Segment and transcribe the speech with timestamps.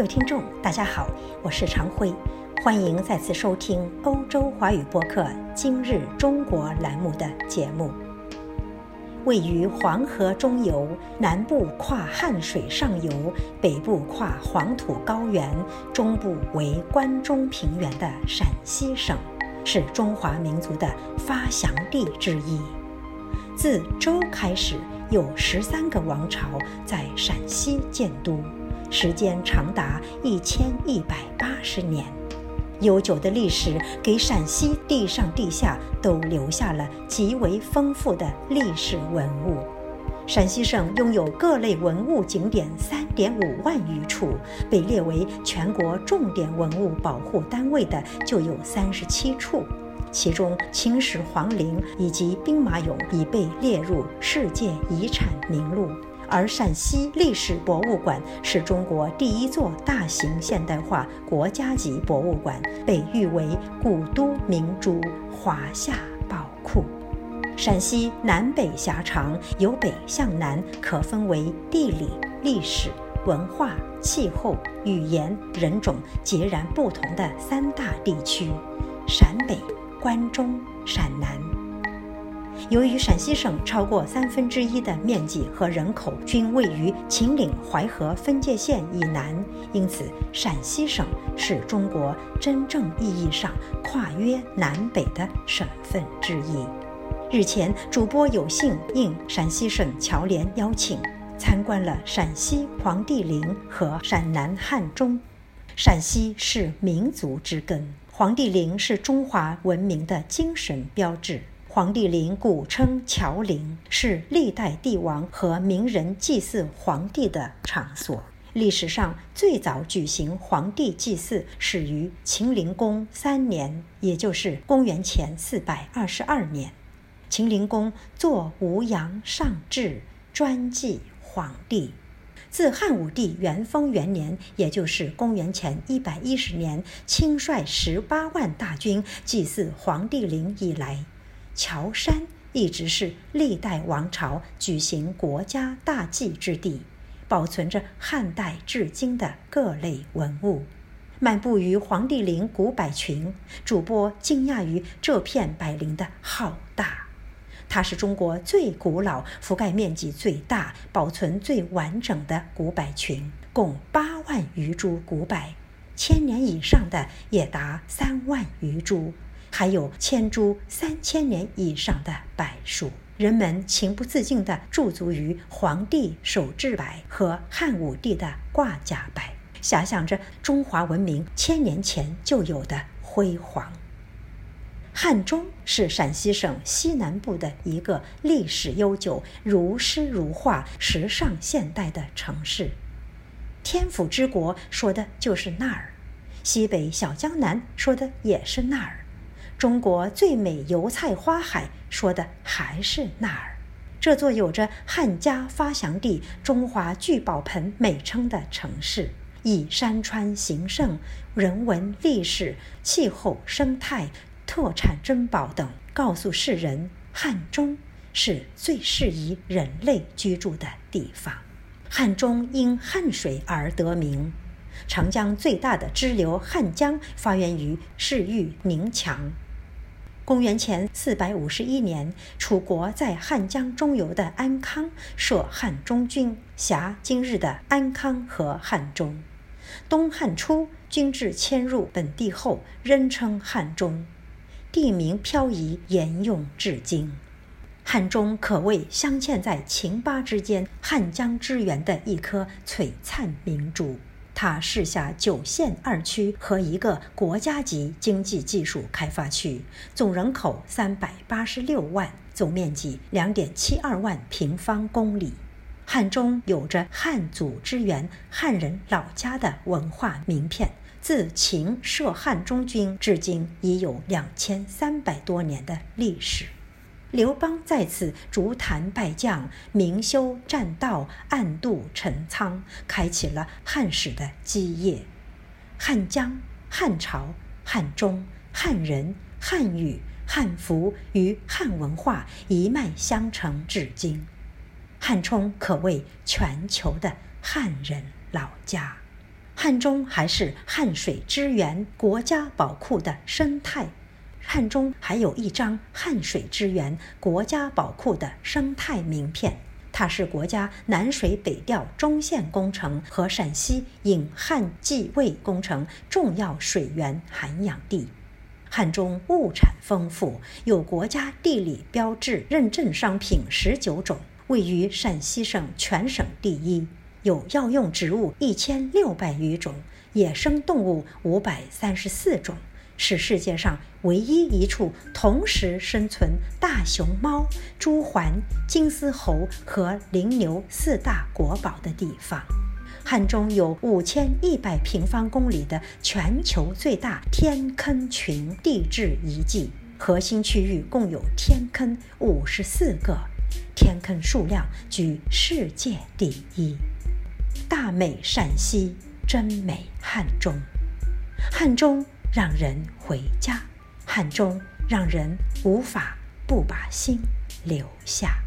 [0.00, 1.06] 各位听众，大家好，
[1.42, 2.10] 我是常辉，
[2.64, 5.20] 欢迎再次收听欧洲华语播客
[5.54, 7.90] 《今日中国》栏目的节目。
[9.26, 13.12] 位于黄河中游，南部跨汉水上游，
[13.60, 15.54] 北部跨黄土高原，
[15.92, 19.14] 中部为关中平原的陕西省，
[19.66, 22.58] 是中华民族的发祥地之一。
[23.54, 24.76] 自周开始，
[25.10, 26.46] 有十三个王朝
[26.86, 28.40] 在陕西建都。
[28.90, 32.04] 时间长达一千一百八十年，
[32.80, 39.58] 悠久的历史给陕西地上地下都留下了极为丰富的历史文物。
[40.26, 44.34] 陕西省拥有各类文物景点三点五万余处，
[44.68, 49.64] 被列为全国重点文物保护单位的就有三十七处，
[50.10, 55.88] 其中秦始皇陵以及兵马俑已被列入世界遗产名录。
[56.30, 63.48] 而陕西历史博物馆是中国第一座大型现代化国家级博物馆，被誉为
[63.82, 65.00] 古都明珠、
[65.30, 65.94] 华夏
[66.28, 66.84] 宝库。
[67.56, 72.08] 陕西南北狭长，由北向南可分为地理、
[72.42, 72.90] 历史、
[73.26, 78.48] 文化、气候、语言、人种截然不同的三大地区：
[79.06, 79.58] 陕北、
[80.00, 81.49] 关中、陕南。
[82.68, 89.34] 由于陕西省超过三分之一的面积和人口均位于秦岭淮河分界线以南，
[89.72, 93.50] 因此陕西省是中国真正意义上
[93.82, 96.64] 跨越南北的省份之一。
[97.32, 100.98] 日前，主播有幸应陕西省侨联邀请，
[101.38, 105.18] 参观了陕西黄帝陵和陕南汉中。
[105.76, 111.40] 陕西是民族之根，黄帝陵是中华文明的精神标志。
[111.72, 118.24] 黄帝陵古称乔陵，是历代帝王和名人祭祀皇帝的场所。
[118.52, 126.72] 历史上最早举行皇帝祭祀始于秦灵公三年，也就是公元前四百二十二年。
[127.28, 130.00] 秦灵公作吴阳上志，
[130.32, 131.92] 专祭皇帝。
[132.50, 141.04] 自汉武帝元丰元年，也就是公元前一百一十年，亲率十八万大军祭祀黄帝陵以来。
[141.62, 142.22] 乔山
[142.54, 146.80] 一直是历代王朝举行国家大祭之地，
[147.28, 150.64] 保存着汉代至今的各类文物。
[151.18, 157.06] 漫步于黄帝陵古柏群，主播惊讶于这片柏林的浩大。
[157.68, 165.36] 它是中国最古老、覆盖面积最大、保存最完整的古柏群，共八万余株古柏，
[165.94, 169.12] 千年以上的也达三万余株。
[169.50, 179.22] 还有千株三千年以上的柏树，人们情不自禁地驻足于黄帝手制柏和汉武帝的挂甲柏，
[179.60, 183.72] 遐想着中华文明千年前就有的辉煌。
[184.92, 192.70] 汉中是陕西省西南部的一个历史悠久、如诗如画、时尚现代的城市。
[193.62, 195.92] 天府之国说的就是那儿，
[196.42, 199.04] 西北小江南说的也是那儿。
[199.60, 203.58] 中国最美油菜花海，说的还是那儿，
[204.00, 209.10] 这座有着“汉家发祥地、中华聚宝盆”美称的城市，
[209.42, 210.98] 以山川形胜、
[211.34, 214.08] 人文历史、气候生态、
[214.46, 217.76] 特产珍宝等，告诉世人，汉中
[218.14, 221.34] 是最适宜人类居住的地方。
[221.90, 224.32] 汉中因汉水而得名，
[224.88, 229.30] 长江最大的支流汉江发源于世域宁强。
[230.30, 239.20] 公元前四百五十一年，楚国在汉江中游的安康设汉中郡，辖今日的安康和汉中。
[239.88, 244.06] 东汉初，军至迁入本地后，仍称汉中，
[244.70, 247.10] 地名漂移沿用至今。
[247.82, 253.98] 汉中可谓镶嵌在秦巴之间、汉江之源的一颗璀璨明珠。
[254.42, 259.60] 它市辖九县二区和一个国家级经济技术开发区，
[259.94, 265.34] 总人口三百八十六万，总面积两点七二万平方公里。
[265.84, 270.70] 汉中有着汉族之源、汉人老家的文化名片，
[271.02, 276.46] 自秦设汉中郡至今已有两千三百多年的历史。
[277.10, 285.02] 刘邦在此逐坛拜将，明修栈道，暗度陈仓，开启了汉史的基业。
[285.76, 287.34] 汉江、汉朝、
[287.64, 294.24] 汉中、汉人、汉语、汉服与汉文化一脉相承至今，
[295.00, 298.98] 汉冲可谓全球的汉人老家。
[299.56, 303.88] 汉中还是汉水之源国家宝库的生态。
[304.42, 309.58] 汉中还有一张汉水之源国家宝库的生态名片，
[309.92, 318.08] 它是国家南水北调中线工程和陕西引汉济渭工程重要水源涵养地。
[318.68, 326.86] 汉中物产丰富，有国家地理标志认证商品十九种，位于陕西省全省第一。
[327.22, 329.74] 有药用植物一千六百余种，
[330.14, 332.56] 野生动物五百三十四种，
[333.02, 337.46] 是世界上唯一一处同时生存大熊猫、
[337.78, 342.42] 朱鹮、金丝猴和羚牛四大国宝的地方。
[343.02, 353.18] 汉中有五千一百平方公里的全球最大天坑群地质遗迹，核心区域共有天坑五十四个，
[353.74, 356.76] 天坑数量居世界第一。
[357.66, 358.94] 大美陕西，
[359.26, 360.52] 真美汉中。
[361.50, 363.60] 汉中让人回家，
[364.06, 366.16] 汉中让人无法
[366.46, 367.20] 不把心
[367.64, 368.38] 留下。